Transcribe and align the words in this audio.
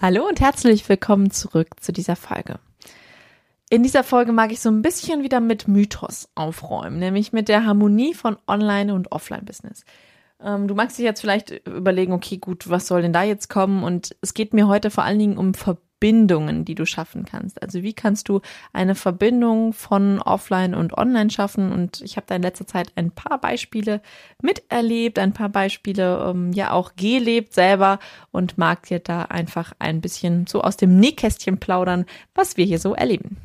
Hallo 0.00 0.26
und 0.26 0.40
herzlich 0.40 0.88
willkommen 0.88 1.30
zurück 1.30 1.68
zu 1.80 1.92
dieser 1.92 2.16
Folge. 2.16 2.58
In 3.70 3.84
dieser 3.84 4.02
Folge 4.02 4.32
mag 4.32 4.50
ich 4.50 4.60
so 4.60 4.68
ein 4.68 4.82
bisschen 4.82 5.22
wieder 5.22 5.38
mit 5.38 5.68
Mythos 5.68 6.28
aufräumen, 6.34 6.98
nämlich 6.98 7.32
mit 7.32 7.48
der 7.48 7.64
Harmonie 7.64 8.12
von 8.12 8.36
Online- 8.48 8.92
und 8.92 9.12
Offline-Business. 9.12 9.84
Ähm, 10.42 10.66
du 10.66 10.74
magst 10.74 10.98
dich 10.98 11.04
jetzt 11.04 11.20
vielleicht 11.20 11.66
überlegen, 11.66 12.12
okay, 12.12 12.38
gut, 12.38 12.68
was 12.68 12.88
soll 12.88 13.02
denn 13.02 13.12
da 13.12 13.22
jetzt 13.22 13.48
kommen? 13.48 13.84
Und 13.84 14.16
es 14.20 14.34
geht 14.34 14.52
mir 14.52 14.66
heute 14.66 14.90
vor 14.90 15.04
allen 15.04 15.20
Dingen 15.20 15.38
um 15.38 15.54
Verbindung 15.54 15.83
Verbindungen, 16.04 16.66
die 16.66 16.74
du 16.74 16.84
schaffen 16.84 17.24
kannst. 17.24 17.62
Also 17.62 17.82
wie 17.82 17.94
kannst 17.94 18.28
du 18.28 18.42
eine 18.74 18.94
Verbindung 18.94 19.72
von 19.72 20.20
Offline 20.20 20.74
und 20.74 20.98
Online 20.98 21.30
schaffen? 21.30 21.72
Und 21.72 22.02
ich 22.02 22.16
habe 22.16 22.26
da 22.26 22.34
in 22.34 22.42
letzter 22.42 22.66
Zeit 22.66 22.92
ein 22.96 23.10
paar 23.10 23.40
Beispiele 23.40 24.02
miterlebt, 24.42 25.18
ein 25.18 25.32
paar 25.32 25.48
Beispiele 25.48 26.26
ähm, 26.28 26.52
ja 26.52 26.72
auch 26.72 26.92
gelebt 26.96 27.54
selber 27.54 28.00
und 28.32 28.58
mag 28.58 28.82
dir 28.82 28.98
da 28.98 29.22
einfach 29.22 29.72
ein 29.78 30.02
bisschen 30.02 30.46
so 30.46 30.60
aus 30.60 30.76
dem 30.76 30.98
Nähkästchen 31.00 31.58
plaudern, 31.58 32.04
was 32.34 32.58
wir 32.58 32.66
hier 32.66 32.78
so 32.78 32.94
erleben. 32.94 33.38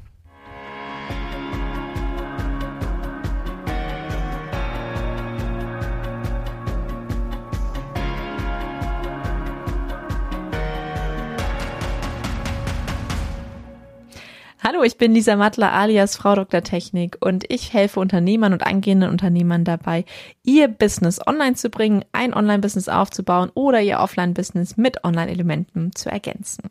Hallo, 14.71 14.83
ich 14.83 14.99
bin 14.99 15.15
Lisa 15.15 15.35
Mattler 15.35 15.73
alias 15.73 16.15
Frau 16.15 16.35
Dr. 16.35 16.61
Technik 16.61 17.17
und 17.21 17.43
ich 17.51 17.73
helfe 17.73 17.99
Unternehmern 17.99 18.53
und 18.53 18.67
angehenden 18.67 19.09
Unternehmern 19.09 19.63
dabei, 19.63 20.05
ihr 20.43 20.67
Business 20.67 21.19
online 21.25 21.55
zu 21.55 21.71
bringen, 21.71 22.05
ein 22.11 22.35
Online-Business 22.35 22.87
aufzubauen 22.87 23.49
oder 23.55 23.81
ihr 23.81 23.97
Offline-Business 23.97 24.77
mit 24.77 25.03
Online-Elementen 25.03 25.95
zu 25.95 26.11
ergänzen. 26.11 26.69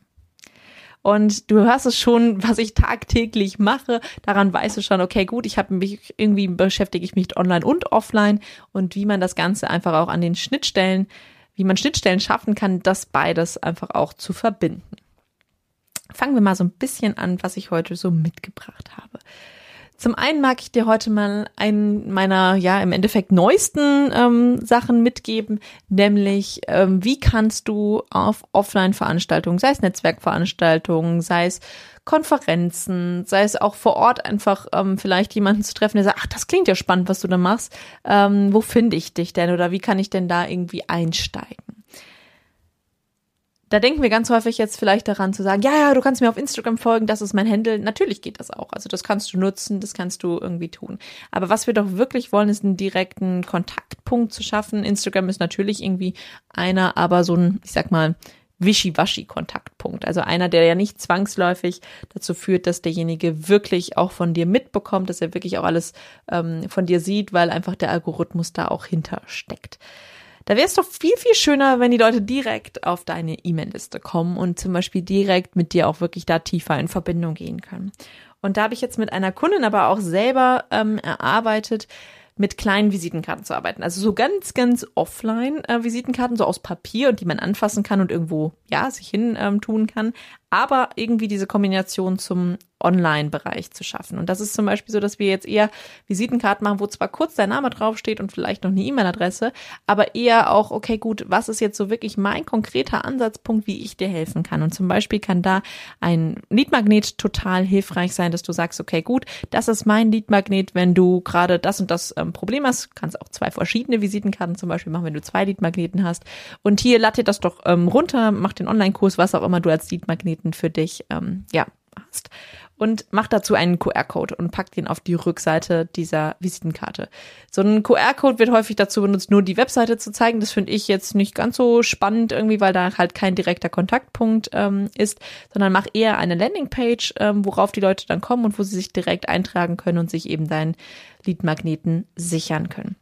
Und 1.02 1.50
du 1.50 1.56
hörst 1.56 1.86
es 1.86 1.98
schon, 1.98 2.40
was 2.40 2.58
ich 2.58 2.74
tagtäglich 2.74 3.58
mache. 3.58 4.00
Daran 4.22 4.52
weißt 4.52 4.76
du 4.76 4.82
schon, 4.82 5.00
okay, 5.00 5.24
gut, 5.24 5.44
ich 5.44 5.58
habe 5.58 5.74
mich 5.74 6.14
irgendwie 6.18 6.46
beschäftige 6.46 7.04
ich 7.04 7.16
mich 7.16 7.36
online 7.36 7.66
und 7.66 7.90
offline 7.90 8.38
und 8.70 8.94
wie 8.94 9.06
man 9.06 9.20
das 9.20 9.34
Ganze 9.34 9.70
einfach 9.70 9.94
auch 9.94 10.08
an 10.08 10.20
den 10.20 10.36
Schnittstellen, 10.36 11.08
wie 11.56 11.64
man 11.64 11.76
Schnittstellen 11.76 12.20
schaffen 12.20 12.54
kann, 12.54 12.78
das 12.78 13.06
beides 13.06 13.56
einfach 13.60 13.90
auch 13.90 14.12
zu 14.12 14.32
verbinden. 14.32 14.97
Fangen 16.18 16.34
wir 16.34 16.40
mal 16.40 16.56
so 16.56 16.64
ein 16.64 16.70
bisschen 16.70 17.16
an, 17.16 17.40
was 17.44 17.56
ich 17.56 17.70
heute 17.70 17.94
so 17.94 18.10
mitgebracht 18.10 18.90
habe. 18.96 19.20
Zum 19.96 20.16
einen 20.16 20.40
mag 20.40 20.60
ich 20.60 20.72
dir 20.72 20.84
heute 20.84 21.10
mal 21.10 21.48
einen 21.54 22.10
meiner, 22.10 22.56
ja, 22.56 22.82
im 22.82 22.90
Endeffekt 22.90 23.30
neuesten 23.30 24.10
ähm, 24.12 24.58
Sachen 24.60 25.04
mitgeben, 25.04 25.60
nämlich 25.88 26.62
ähm, 26.66 27.04
wie 27.04 27.20
kannst 27.20 27.68
du 27.68 28.02
auf 28.10 28.42
Offline-Veranstaltungen, 28.50 29.60
sei 29.60 29.70
es 29.70 29.80
Netzwerkveranstaltungen, 29.80 31.20
sei 31.20 31.46
es 31.46 31.60
Konferenzen, 32.04 33.24
sei 33.24 33.44
es 33.44 33.54
auch 33.54 33.76
vor 33.76 33.94
Ort 33.94 34.26
einfach 34.26 34.66
ähm, 34.72 34.98
vielleicht 34.98 35.36
jemanden 35.36 35.62
zu 35.62 35.72
treffen, 35.72 35.98
der 35.98 36.04
sagt, 36.04 36.18
ach, 36.20 36.26
das 36.26 36.48
klingt 36.48 36.66
ja 36.66 36.74
spannend, 36.74 37.08
was 37.08 37.20
du 37.20 37.28
da 37.28 37.38
machst. 37.38 37.76
Ähm, 38.04 38.52
wo 38.52 38.60
finde 38.60 38.96
ich 38.96 39.14
dich 39.14 39.34
denn 39.34 39.52
oder 39.52 39.70
wie 39.70 39.78
kann 39.78 40.00
ich 40.00 40.10
denn 40.10 40.26
da 40.26 40.48
irgendwie 40.48 40.88
einsteigen? 40.88 41.67
Da 43.70 43.80
denken 43.80 44.02
wir 44.02 44.10
ganz 44.10 44.30
häufig 44.30 44.58
jetzt 44.58 44.78
vielleicht 44.78 45.08
daran 45.08 45.32
zu 45.32 45.42
sagen, 45.42 45.62
ja, 45.62 45.72
ja, 45.76 45.94
du 45.94 46.00
kannst 46.00 46.20
mir 46.20 46.28
auf 46.28 46.36
Instagram 46.36 46.78
folgen, 46.78 47.06
das 47.06 47.20
ist 47.20 47.34
mein 47.34 47.50
Handle. 47.50 47.78
Natürlich 47.78 48.22
geht 48.22 48.40
das 48.40 48.50
auch. 48.50 48.72
Also 48.72 48.88
das 48.88 49.02
kannst 49.02 49.32
du 49.32 49.38
nutzen, 49.38 49.80
das 49.80 49.94
kannst 49.94 50.22
du 50.22 50.38
irgendwie 50.40 50.70
tun. 50.70 50.98
Aber 51.30 51.48
was 51.48 51.66
wir 51.66 51.74
doch 51.74 51.92
wirklich 51.92 52.32
wollen, 52.32 52.48
ist 52.48 52.64
einen 52.64 52.76
direkten 52.76 53.44
Kontaktpunkt 53.44 54.32
zu 54.32 54.42
schaffen. 54.42 54.84
Instagram 54.84 55.28
ist 55.28 55.40
natürlich 55.40 55.82
irgendwie 55.82 56.14
einer, 56.48 56.96
aber 56.96 57.24
so 57.24 57.34
ein, 57.34 57.60
ich 57.64 57.72
sag 57.72 57.90
mal, 57.90 58.14
Wischiwaschi-Kontaktpunkt. 58.58 60.06
Also 60.06 60.20
einer, 60.20 60.48
der 60.48 60.64
ja 60.64 60.74
nicht 60.74 61.00
zwangsläufig 61.00 61.80
dazu 62.08 62.34
führt, 62.34 62.66
dass 62.66 62.82
derjenige 62.82 63.48
wirklich 63.48 63.96
auch 63.96 64.12
von 64.12 64.34
dir 64.34 64.46
mitbekommt, 64.46 65.10
dass 65.10 65.20
er 65.20 65.34
wirklich 65.34 65.58
auch 65.58 65.64
alles 65.64 65.92
ähm, 66.30 66.68
von 66.68 66.86
dir 66.86 67.00
sieht, 67.00 67.32
weil 67.32 67.50
einfach 67.50 67.76
der 67.76 67.90
Algorithmus 67.90 68.52
da 68.52 68.68
auch 68.68 68.86
hintersteckt. 68.86 69.78
Da 70.48 70.56
wäre 70.56 70.64
es 70.64 70.72
doch 70.72 70.86
viel, 70.86 71.14
viel 71.18 71.34
schöner, 71.34 71.78
wenn 71.78 71.90
die 71.90 71.98
Leute 71.98 72.22
direkt 72.22 72.86
auf 72.86 73.04
deine 73.04 73.34
E-Mail-Liste 73.34 74.00
kommen 74.00 74.38
und 74.38 74.58
zum 74.58 74.72
Beispiel 74.72 75.02
direkt 75.02 75.56
mit 75.56 75.74
dir 75.74 75.86
auch 75.86 76.00
wirklich 76.00 76.24
da 76.24 76.38
tiefer 76.38 76.80
in 76.80 76.88
Verbindung 76.88 77.34
gehen 77.34 77.60
können. 77.60 77.92
Und 78.40 78.56
da 78.56 78.62
habe 78.62 78.72
ich 78.72 78.80
jetzt 78.80 78.96
mit 78.96 79.12
einer 79.12 79.30
Kundin 79.30 79.62
aber 79.62 79.88
auch 79.88 80.00
selber 80.00 80.64
ähm, 80.70 80.96
erarbeitet, 81.00 81.86
mit 82.38 82.56
kleinen 82.56 82.92
Visitenkarten 82.92 83.44
zu 83.44 83.54
arbeiten. 83.54 83.82
Also 83.82 84.00
so 84.00 84.14
ganz, 84.14 84.54
ganz 84.54 84.86
offline 84.94 85.62
äh, 85.64 85.84
Visitenkarten, 85.84 86.38
so 86.38 86.46
aus 86.46 86.60
Papier 86.60 87.10
und 87.10 87.20
die 87.20 87.26
man 87.26 87.40
anfassen 87.40 87.82
kann 87.82 88.00
und 88.00 88.10
irgendwo, 88.10 88.52
ja, 88.70 88.90
sich 88.90 89.08
hin 89.08 89.36
ähm, 89.38 89.60
tun 89.60 89.86
kann. 89.86 90.14
Aber 90.50 90.90
irgendwie 90.96 91.28
diese 91.28 91.46
Kombination 91.46 92.18
zum 92.18 92.58
Online-Bereich 92.80 93.72
zu 93.72 93.82
schaffen. 93.82 94.18
Und 94.18 94.28
das 94.28 94.40
ist 94.40 94.54
zum 94.54 94.66
Beispiel 94.66 94.92
so, 94.92 95.00
dass 95.00 95.18
wir 95.18 95.26
jetzt 95.26 95.46
eher 95.46 95.70
Visitenkarten 96.06 96.64
machen, 96.64 96.80
wo 96.80 96.86
zwar 96.86 97.08
kurz 97.08 97.34
dein 97.34 97.48
Name 97.48 97.70
draufsteht 97.70 98.20
und 98.20 98.32
vielleicht 98.32 98.62
noch 98.62 98.70
eine 98.70 98.80
E-Mail-Adresse, 98.80 99.52
aber 99.86 100.14
eher 100.14 100.52
auch, 100.52 100.70
okay, 100.70 100.98
gut, 100.98 101.24
was 101.28 101.48
ist 101.48 101.60
jetzt 101.60 101.76
so 101.76 101.90
wirklich 101.90 102.16
mein 102.16 102.46
konkreter 102.46 103.04
Ansatzpunkt, 103.04 103.66
wie 103.66 103.82
ich 103.82 103.96
dir 103.96 104.08
helfen 104.08 104.42
kann? 104.42 104.62
Und 104.62 104.72
zum 104.72 104.86
Beispiel 104.86 105.18
kann 105.18 105.42
da 105.42 105.62
ein 106.00 106.40
Leadmagnet 106.50 107.18
total 107.18 107.64
hilfreich 107.64 108.14
sein, 108.14 108.30
dass 108.30 108.42
du 108.42 108.52
sagst, 108.52 108.80
okay, 108.80 109.02
gut, 109.02 109.24
das 109.50 109.68
ist 109.68 109.84
mein 109.84 110.12
Leadmagnet, 110.12 110.74
wenn 110.74 110.94
du 110.94 111.20
gerade 111.22 111.58
das 111.58 111.80
und 111.80 111.90
das 111.90 112.14
ähm, 112.16 112.32
Problem 112.32 112.64
hast, 112.64 112.94
kannst 112.94 113.20
auch 113.20 113.28
zwei 113.28 113.50
verschiedene 113.50 114.00
Visitenkarten 114.00 114.56
zum 114.56 114.68
Beispiel 114.68 114.92
machen, 114.92 115.04
wenn 115.04 115.14
du 115.14 115.22
zwei 115.22 115.44
Leadmagneten 115.44 116.04
hast. 116.04 116.24
Und 116.62 116.80
hier 116.80 116.98
dir 117.08 117.24
das 117.24 117.40
doch 117.40 117.60
ähm, 117.64 117.88
runter, 117.88 118.30
mach 118.30 118.52
den 118.52 118.68
Online-Kurs, 118.68 119.18
was 119.18 119.34
auch 119.34 119.42
immer 119.42 119.60
du 119.60 119.70
als 119.70 119.90
Leadmagneten 120.38 120.52
für 120.52 120.70
dich, 120.70 121.04
ähm, 121.10 121.44
ja, 121.52 121.66
hast 121.96 122.30
und 122.76 123.12
macht 123.12 123.32
dazu 123.32 123.56
einen 123.56 123.80
QR-Code 123.80 124.36
und 124.36 124.52
packt 124.52 124.76
ihn 124.76 124.86
auf 124.86 125.00
die 125.00 125.14
Rückseite 125.14 125.86
dieser 125.86 126.36
Visitenkarte. 126.38 127.08
So 127.50 127.60
ein 127.60 127.82
QR-Code 127.82 128.38
wird 128.38 128.52
häufig 128.52 128.76
dazu 128.76 129.02
benutzt, 129.02 129.32
nur 129.32 129.42
die 129.42 129.56
Webseite 129.56 129.98
zu 129.98 130.12
zeigen. 130.12 130.38
Das 130.38 130.52
finde 130.52 130.70
ich 130.70 130.86
jetzt 130.86 131.16
nicht 131.16 131.34
ganz 131.34 131.56
so 131.56 131.82
spannend 131.82 132.30
irgendwie, 132.30 132.60
weil 132.60 132.72
da 132.72 132.96
halt 132.96 133.16
kein 133.16 133.34
direkter 133.34 133.68
Kontaktpunkt 133.68 134.50
ähm, 134.52 134.90
ist, 134.96 135.18
sondern 135.52 135.72
mach 135.72 135.88
eher 135.92 136.18
eine 136.18 136.36
Landingpage, 136.36 137.14
ähm, 137.18 137.44
worauf 137.44 137.72
die 137.72 137.80
Leute 137.80 138.06
dann 138.06 138.20
kommen 138.20 138.44
und 138.44 138.56
wo 138.60 138.62
sie 138.62 138.76
sich 138.76 138.92
direkt 138.92 139.28
eintragen 139.28 139.76
können 139.76 139.98
und 139.98 140.08
sich 140.08 140.28
eben 140.30 140.46
deinen 140.46 140.76
Leadmagneten 141.24 142.06
sichern 142.14 142.68
können. 142.68 142.94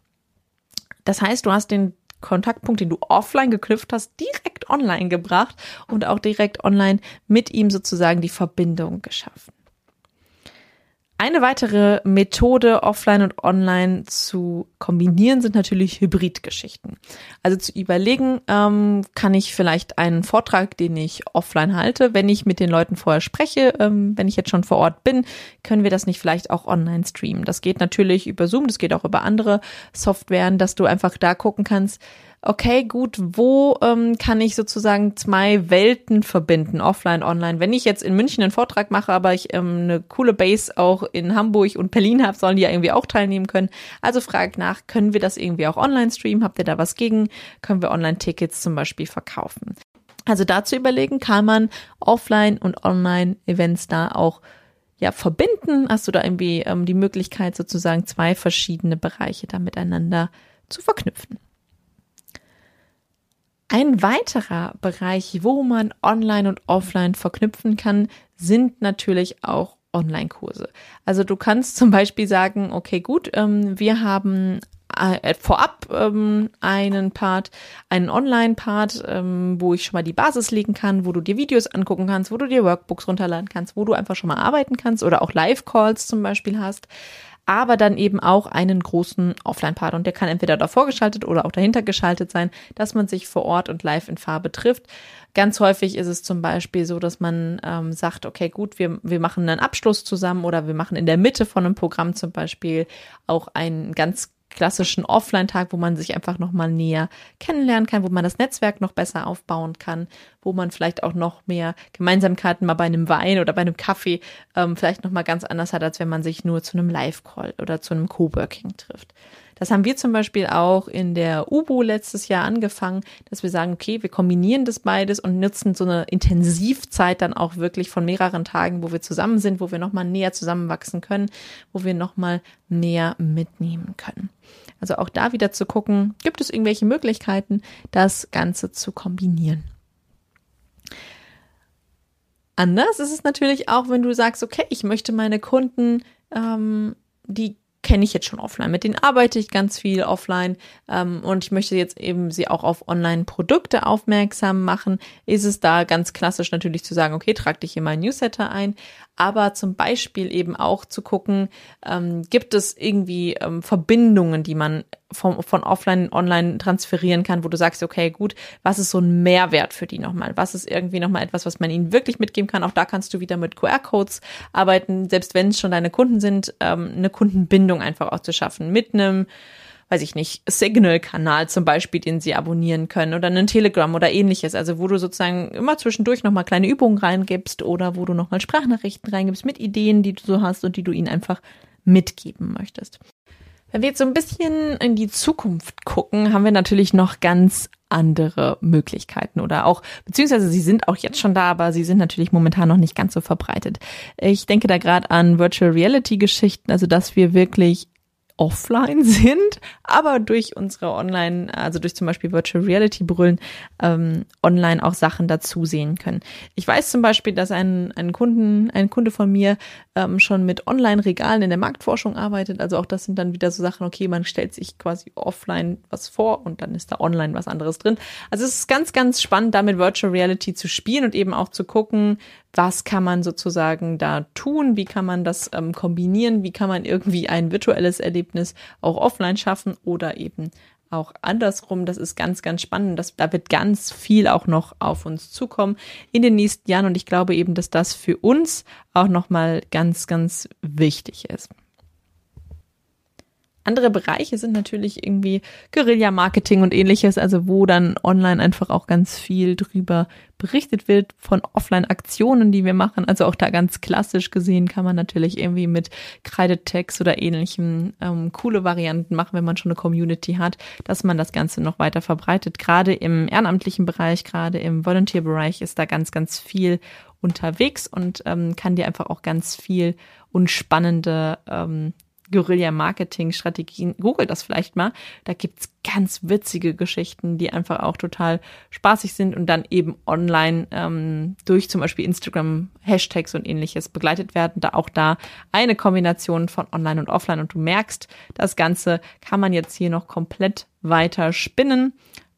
Das 1.04 1.20
heißt, 1.20 1.44
du 1.44 1.52
hast 1.52 1.70
den 1.70 1.92
Kontaktpunkt, 2.26 2.80
den 2.80 2.90
du 2.90 2.98
offline 3.00 3.50
geknüpft 3.50 3.92
hast, 3.92 4.12
direkt 4.18 4.68
online 4.68 5.08
gebracht 5.08 5.54
und 5.86 6.04
auch 6.04 6.18
direkt 6.18 6.64
online 6.64 6.98
mit 7.28 7.54
ihm 7.54 7.70
sozusagen 7.70 8.20
die 8.20 8.28
Verbindung 8.28 9.00
geschaffen. 9.00 9.55
Eine 11.18 11.40
weitere 11.40 12.02
Methode, 12.04 12.82
offline 12.82 13.22
und 13.22 13.42
online 13.42 14.04
zu 14.04 14.68
kombinieren, 14.78 15.40
sind 15.40 15.54
natürlich 15.54 16.02
Hybridgeschichten. 16.02 16.98
Also 17.42 17.56
zu 17.56 17.72
überlegen, 17.72 18.42
ähm, 18.48 19.00
kann 19.14 19.32
ich 19.32 19.54
vielleicht 19.54 19.96
einen 19.96 20.24
Vortrag, 20.24 20.76
den 20.76 20.94
ich 20.94 21.22
offline 21.32 21.74
halte, 21.74 22.12
wenn 22.12 22.28
ich 22.28 22.44
mit 22.44 22.60
den 22.60 22.68
Leuten 22.68 22.96
vorher 22.96 23.22
spreche, 23.22 23.72
ähm, 23.80 24.12
wenn 24.18 24.28
ich 24.28 24.36
jetzt 24.36 24.50
schon 24.50 24.62
vor 24.62 24.76
Ort 24.76 25.04
bin, 25.04 25.24
können 25.62 25.84
wir 25.84 25.90
das 25.90 26.06
nicht 26.06 26.20
vielleicht 26.20 26.50
auch 26.50 26.66
online 26.66 27.06
streamen. 27.06 27.46
Das 27.46 27.62
geht 27.62 27.80
natürlich 27.80 28.26
über 28.26 28.46
Zoom, 28.46 28.66
das 28.66 28.76
geht 28.76 28.92
auch 28.92 29.04
über 29.04 29.22
andere 29.22 29.62
Softwaren, 29.94 30.58
dass 30.58 30.74
du 30.74 30.84
einfach 30.84 31.16
da 31.16 31.34
gucken 31.34 31.64
kannst, 31.64 31.98
okay, 32.46 32.84
gut, 32.84 33.16
wo 33.20 33.76
ähm, 33.82 34.16
kann 34.18 34.40
ich 34.40 34.54
sozusagen 34.54 35.16
zwei 35.16 35.68
Welten 35.68 36.22
verbinden, 36.22 36.80
offline, 36.80 37.22
online? 37.22 37.60
Wenn 37.60 37.72
ich 37.72 37.84
jetzt 37.84 38.02
in 38.02 38.14
München 38.14 38.42
einen 38.42 38.52
Vortrag 38.52 38.90
mache, 38.90 39.12
aber 39.12 39.34
ich 39.34 39.52
ähm, 39.52 39.80
eine 39.82 40.00
coole 40.00 40.32
Base 40.32 40.76
auch 40.76 41.02
in 41.12 41.34
Hamburg 41.34 41.76
und 41.76 41.90
Berlin 41.90 42.24
habe, 42.24 42.36
sollen 42.36 42.56
die 42.56 42.62
ja 42.62 42.70
irgendwie 42.70 42.92
auch 42.92 43.06
teilnehmen 43.06 43.46
können. 43.48 43.68
Also 44.00 44.20
frage 44.20 44.58
nach, 44.58 44.86
können 44.86 45.12
wir 45.12 45.20
das 45.20 45.36
irgendwie 45.36 45.66
auch 45.66 45.76
online 45.76 46.10
streamen? 46.10 46.44
Habt 46.44 46.58
ihr 46.58 46.64
da 46.64 46.78
was 46.78 46.94
gegen? 46.94 47.28
Können 47.62 47.82
wir 47.82 47.90
Online-Tickets 47.90 48.60
zum 48.60 48.74
Beispiel 48.74 49.06
verkaufen? 49.06 49.74
Also 50.24 50.44
dazu 50.44 50.76
überlegen, 50.76 51.18
kann 51.18 51.44
man 51.44 51.68
Offline- 52.00 52.58
und 52.58 52.84
Online-Events 52.84 53.88
da 53.88 54.08
auch 54.08 54.40
ja, 54.98 55.12
verbinden? 55.12 55.88
Hast 55.88 56.06
du 56.06 56.12
da 56.12 56.22
irgendwie 56.22 56.60
ähm, 56.60 56.86
die 56.86 56.94
Möglichkeit, 56.94 57.56
sozusagen 57.56 58.06
zwei 58.06 58.34
verschiedene 58.34 58.96
Bereiche 58.96 59.46
da 59.46 59.58
miteinander 59.58 60.30
zu 60.68 60.80
verknüpfen? 60.80 61.38
Ein 63.68 64.00
weiterer 64.00 64.74
Bereich, 64.80 65.40
wo 65.42 65.62
man 65.62 65.92
online 66.02 66.48
und 66.48 66.60
offline 66.66 67.14
verknüpfen 67.14 67.76
kann, 67.76 68.08
sind 68.36 68.80
natürlich 68.80 69.42
auch 69.42 69.76
Online-Kurse. 69.92 70.68
Also 71.04 71.24
du 71.24 71.36
kannst 71.36 71.76
zum 71.76 71.90
Beispiel 71.90 72.28
sagen, 72.28 72.72
okay, 72.72 73.00
gut, 73.00 73.30
ähm, 73.32 73.78
wir 73.78 74.02
haben 74.02 74.60
äh, 74.96 75.34
vorab 75.34 75.86
ähm, 75.90 76.50
einen 76.60 77.10
Part, 77.10 77.50
einen 77.88 78.08
Online-Part, 78.08 79.02
ähm, 79.06 79.60
wo 79.60 79.74
ich 79.74 79.84
schon 79.84 79.94
mal 79.94 80.02
die 80.02 80.12
Basis 80.12 80.50
legen 80.50 80.74
kann, 80.74 81.04
wo 81.04 81.12
du 81.12 81.20
dir 81.20 81.36
Videos 81.36 81.66
angucken 81.66 82.06
kannst, 82.06 82.30
wo 82.30 82.36
du 82.36 82.46
dir 82.46 82.62
Workbooks 82.62 83.08
runterladen 83.08 83.48
kannst, 83.48 83.76
wo 83.76 83.84
du 83.84 83.94
einfach 83.94 84.16
schon 84.16 84.28
mal 84.28 84.36
arbeiten 84.36 84.76
kannst 84.76 85.02
oder 85.02 85.22
auch 85.22 85.32
Live-Calls 85.32 86.06
zum 86.06 86.22
Beispiel 86.22 86.58
hast. 86.58 86.86
Aber 87.46 87.76
dann 87.76 87.96
eben 87.96 88.20
auch 88.20 88.46
einen 88.46 88.80
großen 88.80 89.36
Offline-Part. 89.44 89.94
Und 89.94 90.04
der 90.04 90.12
kann 90.12 90.28
entweder 90.28 90.56
davor 90.56 90.86
geschaltet 90.86 91.24
oder 91.24 91.46
auch 91.46 91.52
dahinter 91.52 91.82
geschaltet 91.82 92.30
sein, 92.32 92.50
dass 92.74 92.94
man 92.94 93.08
sich 93.08 93.28
vor 93.28 93.44
Ort 93.44 93.68
und 93.68 93.82
live 93.84 94.08
in 94.08 94.18
Farbe 94.18 94.50
trifft. 94.50 94.84
Ganz 95.32 95.60
häufig 95.60 95.96
ist 95.96 96.08
es 96.08 96.22
zum 96.22 96.42
Beispiel 96.42 96.86
so, 96.86 96.98
dass 96.98 97.20
man 97.20 97.60
ähm, 97.62 97.92
sagt, 97.92 98.26
okay, 98.26 98.48
gut, 98.48 98.78
wir, 98.78 98.98
wir 99.02 99.20
machen 99.20 99.48
einen 99.48 99.60
Abschluss 99.60 100.02
zusammen 100.02 100.44
oder 100.44 100.66
wir 100.66 100.74
machen 100.74 100.96
in 100.96 101.06
der 101.06 101.18
Mitte 101.18 101.46
von 101.46 101.64
einem 101.64 101.74
Programm 101.74 102.14
zum 102.14 102.32
Beispiel 102.32 102.86
auch 103.26 103.48
einen 103.54 103.92
ganz 103.92 104.35
klassischen 104.56 105.04
Offline-Tag, 105.04 105.72
wo 105.72 105.76
man 105.76 105.96
sich 105.96 106.16
einfach 106.16 106.40
nochmal 106.40 106.70
näher 106.70 107.08
kennenlernen 107.38 107.86
kann, 107.86 108.02
wo 108.02 108.08
man 108.08 108.24
das 108.24 108.38
Netzwerk 108.38 108.80
noch 108.80 108.92
besser 108.92 109.28
aufbauen 109.28 109.78
kann, 109.78 110.08
wo 110.42 110.52
man 110.52 110.72
vielleicht 110.72 111.04
auch 111.04 111.14
noch 111.14 111.46
mehr 111.46 111.74
Gemeinsamkeiten 111.92 112.66
mal 112.66 112.74
bei 112.74 112.84
einem 112.84 113.08
Wein 113.08 113.38
oder 113.38 113.52
bei 113.52 113.60
einem 113.60 113.76
Kaffee 113.76 114.20
ähm, 114.56 114.76
vielleicht 114.76 115.04
nochmal 115.04 115.24
ganz 115.24 115.44
anders 115.44 115.72
hat, 115.72 115.84
als 115.84 116.00
wenn 116.00 116.08
man 116.08 116.24
sich 116.24 116.44
nur 116.44 116.62
zu 116.62 116.76
einem 116.76 116.90
Live-Call 116.90 117.54
oder 117.60 117.80
zu 117.80 117.94
einem 117.94 118.08
Coworking 118.08 118.76
trifft. 118.76 119.14
Das 119.58 119.70
haben 119.70 119.86
wir 119.86 119.96
zum 119.96 120.12
Beispiel 120.12 120.46
auch 120.46 120.86
in 120.86 121.14
der 121.14 121.50
UBO 121.50 121.80
letztes 121.80 122.28
Jahr 122.28 122.44
angefangen, 122.44 123.00
dass 123.30 123.42
wir 123.42 123.48
sagen, 123.48 123.72
okay, 123.72 124.02
wir 124.02 124.10
kombinieren 124.10 124.66
das 124.66 124.80
beides 124.80 125.18
und 125.18 125.40
nutzen 125.40 125.74
so 125.74 125.84
eine 125.84 126.04
Intensivzeit 126.04 127.22
dann 127.22 127.32
auch 127.32 127.56
wirklich 127.56 127.88
von 127.88 128.04
mehreren 128.04 128.44
Tagen, 128.44 128.82
wo 128.82 128.92
wir 128.92 129.00
zusammen 129.00 129.38
sind, 129.38 129.58
wo 129.58 129.70
wir 129.70 129.78
nochmal 129.78 130.04
näher 130.04 130.32
zusammenwachsen 130.32 131.00
können, 131.00 131.30
wo 131.72 131.84
wir 131.84 131.94
nochmal 131.94 132.42
näher 132.68 133.16
mitnehmen 133.18 133.94
können. 133.96 134.28
Also 134.78 134.96
auch 134.96 135.08
da 135.08 135.32
wieder 135.32 135.52
zu 135.52 135.64
gucken, 135.64 136.14
gibt 136.22 136.42
es 136.42 136.50
irgendwelche 136.50 136.84
Möglichkeiten, 136.84 137.62
das 137.92 138.28
Ganze 138.30 138.72
zu 138.72 138.92
kombinieren. 138.92 139.64
Anders 142.56 142.98
ist 142.98 143.12
es 143.12 143.24
natürlich 143.24 143.70
auch, 143.70 143.88
wenn 143.88 144.02
du 144.02 144.14
sagst, 144.14 144.42
okay, 144.42 144.64
ich 144.68 144.84
möchte 144.84 145.12
meine 145.12 145.38
Kunden, 145.38 146.02
ähm, 146.30 146.94
die 147.26 147.56
kenne 147.86 148.02
ich 148.02 148.12
jetzt 148.12 148.26
schon 148.26 148.40
offline. 148.40 148.72
Mit 148.72 148.82
denen 148.82 148.96
arbeite 148.96 149.38
ich 149.38 149.48
ganz 149.48 149.78
viel 149.78 150.02
offline 150.02 150.56
ähm, 150.88 151.22
und 151.22 151.44
ich 151.44 151.52
möchte 151.52 151.76
jetzt 151.76 152.00
eben 152.00 152.32
sie 152.32 152.48
auch 152.48 152.64
auf 152.64 152.88
Online-Produkte 152.88 153.86
aufmerksam 153.86 154.64
machen. 154.64 154.98
Ist 155.24 155.44
es 155.44 155.60
da 155.60 155.84
ganz 155.84 156.12
klassisch 156.12 156.50
natürlich 156.50 156.84
zu 156.84 156.94
sagen, 156.94 157.14
okay, 157.14 157.32
trag 157.32 157.60
dich 157.60 157.76
in 157.76 157.84
mein 157.84 158.00
Newsletter 158.00 158.50
ein, 158.50 158.74
aber 159.16 159.54
zum 159.54 159.74
Beispiel 159.74 160.32
eben 160.32 160.54
auch 160.54 160.84
zu 160.84 161.02
gucken, 161.02 161.48
ähm, 161.84 162.22
gibt 162.28 162.54
es 162.54 162.76
irgendwie 162.76 163.34
ähm, 163.34 163.62
Verbindungen, 163.62 164.42
die 164.42 164.54
man 164.54 164.84
vom, 165.10 165.42
von 165.42 165.62
offline 165.62 166.04
in 166.06 166.12
online 166.12 166.58
transferieren 166.58 167.22
kann, 167.22 167.44
wo 167.44 167.48
du 167.48 167.56
sagst, 167.56 167.82
okay, 167.82 168.10
gut, 168.10 168.34
was 168.62 168.78
ist 168.78 168.90
so 168.90 168.98
ein 168.98 169.22
Mehrwert 169.22 169.72
für 169.72 169.86
die 169.86 169.98
nochmal? 169.98 170.32
Was 170.36 170.54
ist 170.54 170.70
irgendwie 170.70 171.00
nochmal 171.00 171.22
etwas, 171.22 171.46
was 171.46 171.60
man 171.60 171.70
ihnen 171.70 171.92
wirklich 171.92 172.18
mitgeben 172.18 172.48
kann? 172.48 172.62
Auch 172.62 172.72
da 172.72 172.84
kannst 172.84 173.14
du 173.14 173.20
wieder 173.20 173.36
mit 173.36 173.56
QR-Codes 173.56 174.20
arbeiten, 174.52 175.08
selbst 175.08 175.34
wenn 175.34 175.48
es 175.48 175.60
schon 175.60 175.70
deine 175.70 175.90
Kunden 175.90 176.20
sind, 176.20 176.54
ähm, 176.60 176.92
eine 176.96 177.10
Kundenbindung 177.10 177.80
einfach 177.80 178.12
auch 178.12 178.20
zu 178.20 178.32
schaffen 178.32 178.70
mit 178.70 178.94
einem 178.94 179.26
weiß 179.88 180.02
ich 180.02 180.14
nicht, 180.14 180.42
Signal-Kanal 180.50 181.48
zum 181.48 181.64
Beispiel, 181.64 182.00
den 182.00 182.20
sie 182.20 182.34
abonnieren 182.34 182.88
können 182.88 183.14
oder 183.14 183.28
einen 183.28 183.46
Telegram 183.46 183.94
oder 183.94 184.10
ähnliches. 184.10 184.54
Also 184.54 184.78
wo 184.78 184.88
du 184.88 184.98
sozusagen 184.98 185.48
immer 185.50 185.78
zwischendurch 185.78 186.24
nochmal 186.24 186.44
kleine 186.44 186.68
Übungen 186.68 186.98
reingibst 186.98 187.62
oder 187.62 187.96
wo 187.96 188.04
du 188.04 188.14
nochmal 188.14 188.40
Sprachnachrichten 188.40 189.12
reingibst 189.12 189.44
mit 189.44 189.60
Ideen, 189.60 190.02
die 190.02 190.14
du 190.14 190.22
so 190.24 190.40
hast 190.40 190.64
und 190.64 190.76
die 190.76 190.82
du 190.82 190.92
ihnen 190.92 191.08
einfach 191.08 191.40
mitgeben 191.84 192.54
möchtest. 192.58 192.98
Wenn 193.70 193.82
wir 193.82 193.88
jetzt 193.88 193.98
so 193.98 194.04
ein 194.04 194.14
bisschen 194.14 194.76
in 194.78 194.96
die 194.96 195.08
Zukunft 195.08 195.84
gucken, 195.84 196.32
haben 196.32 196.44
wir 196.44 196.52
natürlich 196.52 196.92
noch 196.92 197.20
ganz 197.20 197.68
andere 197.88 198.58
Möglichkeiten 198.60 199.40
oder 199.40 199.66
auch, 199.66 199.82
beziehungsweise 200.04 200.48
sie 200.48 200.60
sind 200.60 200.88
auch 200.88 200.96
jetzt 200.96 201.20
schon 201.20 201.34
da, 201.34 201.50
aber 201.50 201.72
sie 201.72 201.84
sind 201.84 201.98
natürlich 201.98 202.32
momentan 202.32 202.68
noch 202.68 202.76
nicht 202.76 202.96
ganz 202.96 203.14
so 203.14 203.20
verbreitet. 203.20 203.78
Ich 204.18 204.46
denke 204.46 204.66
da 204.66 204.78
gerade 204.78 205.10
an 205.10 205.38
Virtual 205.38 205.70
Reality 205.70 206.16
Geschichten, 206.16 206.72
also 206.72 206.86
dass 206.86 207.14
wir 207.14 207.32
wirklich 207.32 207.88
offline 208.36 209.04
sind, 209.04 209.60
aber 209.82 210.20
durch 210.20 210.56
unsere 210.56 210.92
Online, 210.92 211.52
also 211.56 211.78
durch 211.78 211.94
zum 211.94 212.06
Beispiel 212.06 212.32
Virtual 212.32 212.64
Reality 212.64 213.04
Brillen, 213.04 213.40
ähm, 213.82 214.26
online 214.42 214.82
auch 214.82 214.94
Sachen 214.94 215.28
dazu 215.28 215.64
sehen 215.64 215.96
können. 215.96 216.20
Ich 216.54 216.66
weiß 216.66 216.90
zum 216.90 217.02
Beispiel, 217.02 217.32
dass 217.32 217.50
ein, 217.50 217.92
ein 217.92 218.12
Kunden, 218.12 218.70
ein 218.70 218.90
Kunde 218.90 219.10
von 219.10 219.30
mir 219.30 219.56
ähm, 219.94 220.18
schon 220.20 220.44
mit 220.44 220.66
Online-Regalen 220.66 221.42
in 221.42 221.50
der 221.50 221.58
Marktforschung 221.58 222.16
arbeitet. 222.16 222.60
Also 222.60 222.76
auch 222.78 222.86
das 222.86 223.04
sind 223.04 223.18
dann 223.18 223.32
wieder 223.32 223.50
so 223.50 223.62
Sachen, 223.62 223.86
okay, 223.86 224.08
man 224.08 224.24
stellt 224.24 224.54
sich 224.54 224.78
quasi 224.78 225.12
offline 225.14 225.78
was 225.90 226.08
vor 226.08 226.44
und 226.44 226.60
dann 226.60 226.74
ist 226.74 226.92
da 226.92 227.00
online 227.00 227.34
was 227.34 227.48
anderes 227.48 227.78
drin. 227.78 227.96
Also 228.30 228.44
es 228.44 228.58
ist 228.60 228.68
ganz, 228.68 228.92
ganz 228.92 229.22
spannend, 229.22 229.54
da 229.54 229.62
mit 229.62 229.78
Virtual 229.78 230.12
Reality 230.12 230.54
zu 230.54 230.68
spielen 230.68 231.04
und 231.04 231.14
eben 231.14 231.32
auch 231.32 231.48
zu 231.48 231.64
gucken, 231.64 232.18
was 232.56 232.84
kann 232.84 233.04
man 233.04 233.22
sozusagen 233.22 233.98
da 233.98 234.22
tun, 234.34 234.76
wie 234.76 234.84
kann 234.84 235.04
man 235.04 235.24
das 235.24 235.50
ähm, 235.52 235.72
kombinieren, 235.72 236.42
wie 236.42 236.52
kann 236.52 236.68
man 236.68 236.84
irgendwie 236.84 237.28
ein 237.28 237.52
virtuelles 237.52 238.00
Erlebnis 238.00 238.54
auch 238.80 238.96
offline 238.96 239.36
schaffen 239.36 239.76
oder 239.84 240.16
eben 240.16 240.50
auch 240.90 241.12
andersrum. 241.22 241.84
Das 241.84 241.96
ist 241.96 242.16
ganz, 242.16 242.42
ganz 242.42 242.62
spannend. 242.62 242.98
Das, 242.98 243.16
da 243.16 243.32
wird 243.32 243.48
ganz 243.48 243.92
viel 243.92 244.28
auch 244.28 244.46
noch 244.46 244.76
auf 244.78 245.06
uns 245.06 245.30
zukommen 245.30 245.76
in 246.12 246.22
den 246.22 246.36
nächsten 246.36 246.70
Jahren 246.70 246.86
und 246.86 246.96
ich 246.96 247.06
glaube 247.06 247.34
eben, 247.34 247.54
dass 247.54 247.70
das 247.70 247.94
für 247.94 248.16
uns 248.16 248.64
auch 248.92 249.08
nochmal 249.08 249.62
ganz, 249.70 250.06
ganz 250.06 250.48
wichtig 250.62 251.28
ist. 251.28 251.50
Andere 253.66 253.90
Bereiche 253.90 254.38
sind 254.38 254.52
natürlich 254.52 255.04
irgendwie 255.04 255.42
Guerilla-Marketing 255.72 256.62
und 256.62 256.72
ähnliches, 256.72 257.18
also 257.18 257.46
wo 257.46 257.66
dann 257.66 257.96
online 258.02 258.42
einfach 258.42 258.70
auch 258.70 258.86
ganz 258.86 259.18
viel 259.18 259.56
drüber 259.56 260.08
berichtet 260.38 260.86
wird 260.88 261.14
von 261.18 261.40
Offline-Aktionen, 261.52 262.52
die 262.52 262.64
wir 262.64 262.74
machen. 262.74 263.06
Also 263.06 263.24
auch 263.24 263.34
da 263.34 263.50
ganz 263.50 263.80
klassisch 263.80 264.30
gesehen 264.30 264.68
kann 264.68 264.84
man 264.84 264.96
natürlich 264.96 265.38
irgendwie 265.38 265.66
mit 265.66 265.90
Kreidetext 266.24 267.00
oder 267.00 267.20
ähnlichem 267.22 267.94
ähm, 268.00 268.32
coole 268.32 268.62
Varianten 268.64 269.14
machen, 269.14 269.30
wenn 269.32 269.44
man 269.44 269.56
schon 269.56 269.72
eine 269.72 269.76
Community 269.76 270.34
hat, 270.34 270.58
dass 270.84 271.04
man 271.04 271.16
das 271.16 271.32
Ganze 271.32 271.62
noch 271.62 271.78
weiter 271.78 272.02
verbreitet. 272.02 272.58
Gerade 272.58 272.92
im 272.92 273.28
ehrenamtlichen 273.28 273.86
Bereich, 273.86 274.24
gerade 274.24 274.58
im 274.58 274.84
Volunteer-Bereich 274.84 275.62
ist 275.62 275.78
da 275.78 275.86
ganz, 275.86 276.10
ganz 276.10 276.38
viel 276.38 276.80
unterwegs 277.20 277.86
und 277.86 278.22
ähm, 278.26 278.56
kann 278.56 278.76
dir 278.76 278.86
einfach 278.86 279.06
auch 279.06 279.22
ganz 279.22 279.56
viel 279.56 279.96
und 280.30 280.50
spannende 280.50 281.38
ähm, 281.48 281.94
Guerilla-Marketing-Strategien. 282.30 283.94
Google 284.00 284.26
das 284.26 284.42
vielleicht 284.42 284.76
mal. 284.76 284.92
Da 285.24 285.34
gibt's 285.34 285.70
ganz 285.84 286.20
witzige 286.22 286.74
Geschichten, 286.74 287.38
die 287.38 287.52
einfach 287.52 287.80
auch 287.80 287.96
total 287.96 288.40
spaßig 288.70 289.14
sind 289.14 289.36
und 289.36 289.46
dann 289.46 289.64
eben 289.70 289.96
online 290.06 290.66
ähm, 290.70 291.36
durch 291.44 291.70
zum 291.70 291.80
Beispiel 291.80 292.04
Instagram, 292.04 292.70
Hashtags 292.80 293.34
und 293.34 293.46
ähnliches 293.46 293.88
begleitet 293.88 294.34
werden. 294.34 294.60
Da 294.60 294.70
auch 294.70 294.88
da 294.88 295.16
eine 295.52 295.76
Kombination 295.76 296.48
von 296.48 296.66
online 296.72 297.00
und 297.00 297.08
offline. 297.08 297.40
Und 297.40 297.54
du 297.54 297.58
merkst, 297.58 298.08
das 298.34 298.56
Ganze 298.56 299.00
kann 299.20 299.40
man 299.40 299.52
jetzt 299.52 299.76
hier 299.76 299.90
noch 299.90 300.08
komplett 300.08 300.66
weiter 300.82 301.32
spinnen. 301.32 301.92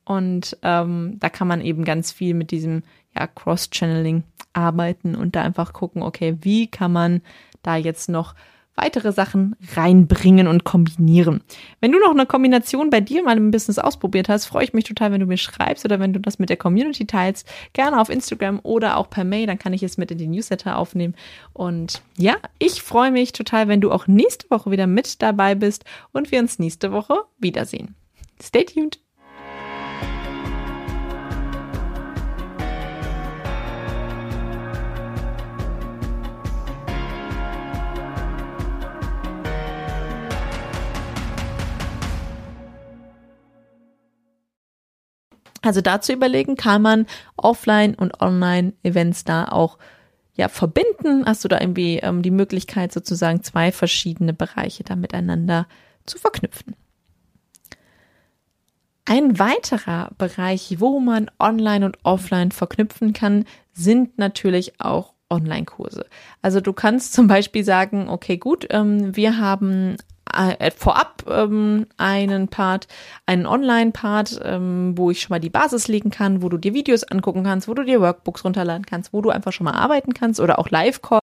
Und 0.05 0.57
ähm, 0.63 1.17
da 1.19 1.29
kann 1.29 1.49
man 1.49 1.61
eben 1.61 1.85
ganz 1.85 2.13
viel 2.13 2.35
mit 2.35 2.51
diesem 2.51 2.83
ja, 3.15 3.27
Cross-Channeling 3.27 4.25
arbeiten 4.53 5.15
und 5.15 5.37
da 5.37 5.43
einfach 5.43 5.73
gucken, 5.73 6.03
okay, 6.03 6.37
wie 6.41 6.67
kann 6.67 6.93
man 6.93 7.23
da 7.63 7.77
jetzt 7.77 8.09
noch 8.09 8.35
weitere 8.79 9.13
Sachen 9.13 9.57
reinbringen 9.75 10.49
und 10.49 10.65
kombinieren. 10.65 11.43
Wenn 11.81 11.93
du 11.93 11.99
noch 11.99 12.11
eine 12.11 12.27
Kombination 12.27 12.91
bei 12.91 13.01
dir 13.01 13.23
mal 13.23 13.37
im 13.37 13.51
Business 13.51 13.79
ausprobiert 13.79 14.29
hast, 14.29 14.47
freue 14.47 14.65
ich 14.65 14.73
mich 14.73 14.85
total, 14.85 15.13
wenn 15.13 15.21
du 15.21 15.27
mir 15.27 15.37
schreibst 15.37 15.85
oder 15.85 16.01
wenn 16.01 16.13
du 16.13 16.21
das 16.21 16.39
mit 16.39 16.49
der 16.49 16.57
Community 16.57 17.07
teilst. 17.07 17.49
Gerne 17.73 18.01
auf 18.01 18.09
Instagram 18.09 18.61
oder 18.63 18.97
auch 18.97 19.11
per 19.11 19.25
Mail, 19.25 19.47
dann 19.47 19.59
kann 19.59 19.73
ich 19.73 19.83
es 19.83 19.99
mit 19.99 20.11
in 20.11 20.19
die 20.19 20.29
Newsletter 20.29 20.79
aufnehmen. 20.79 21.15
Und 21.53 22.03
ja, 22.17 22.37
ich 22.59 22.83
freue 22.83 23.11
mich 23.11 23.33
total, 23.33 23.69
wenn 23.69 23.81
du 23.81 23.91
auch 23.91 24.07
nächste 24.07 24.49
Woche 24.51 24.71
wieder 24.71 24.87
mit 24.87 25.21
dabei 25.23 25.55
bist 25.55 25.85
und 26.13 26.31
wir 26.31 26.39
uns 26.39 26.59
nächste 26.59 26.93
Woche 26.93 27.25
wiedersehen. 27.39 27.95
Stay 28.41 28.65
tuned! 28.65 29.08
Also 45.69 45.83
dazu 45.83 46.15
überlegen, 46.15 46.57
kann 46.57 46.81
man 46.81 47.05
Offline- 47.37 47.95
und 47.95 48.23
Online-Events 48.23 49.25
da 49.25 49.49
auch 49.49 49.77
ja, 50.35 50.49
verbinden? 50.49 51.27
Hast 51.27 51.45
du 51.45 51.49
da 51.49 51.61
irgendwie 51.61 51.99
ähm, 51.99 52.23
die 52.23 52.31
Möglichkeit, 52.31 52.91
sozusagen 52.91 53.43
zwei 53.43 53.71
verschiedene 53.71 54.33
Bereiche 54.33 54.83
da 54.83 54.97
miteinander 54.97 55.67
zu 56.07 56.17
verknüpfen? 56.17 56.75
Ein 59.05 59.39
weiterer 59.39 60.13
Bereich, 60.17 60.77
wo 60.79 61.01
man 61.01 61.31
online 61.39 61.85
und 61.85 61.99
offline 62.03 62.51
verknüpfen 62.51 63.13
kann, 63.13 63.45
sind 63.75 64.17
natürlich 64.17 64.81
auch 64.81 65.13
Online-Kurse. 65.29 66.07
Also 66.41 66.63
du 66.63 66.73
kannst 66.73 67.13
zum 67.13 67.27
Beispiel 67.27 67.63
sagen, 67.63 68.09
okay, 68.09 68.39
gut, 68.39 68.67
ähm, 68.71 69.15
wir 69.15 69.37
haben 69.37 69.99
äh, 70.37 70.71
vorab 70.71 71.25
ähm, 71.29 71.87
einen 71.97 72.49
Part, 72.49 72.89
einen 73.27 73.47
Online-Part, 73.47 74.41
ähm, 74.45 74.97
wo 74.97 75.11
ich 75.11 75.21
schon 75.21 75.35
mal 75.35 75.41
die 75.41 75.51
Basis 75.51 75.89
legen 75.89 76.11
kann, 76.11 76.43
wo 76.43 76.49
du 76.49 76.59
dir 76.59 76.75
Videos 76.75 77.05
angucken 77.05 77.45
kannst, 77.45 77.69
wo 77.69 77.75
du 77.75 77.85
dir 77.85 78.01
Workbooks 78.01 78.45
runterladen 78.45 78.87
kannst, 78.87 79.13
wo 79.13 79.21
du 79.21 79.31
einfach 79.31 79.53
schon 79.53 79.65
mal 79.65 79.75
arbeiten 79.75 80.15
kannst 80.15 80.41
oder 80.41 80.59
auch 80.59 80.71
Live-Calls 80.71 81.28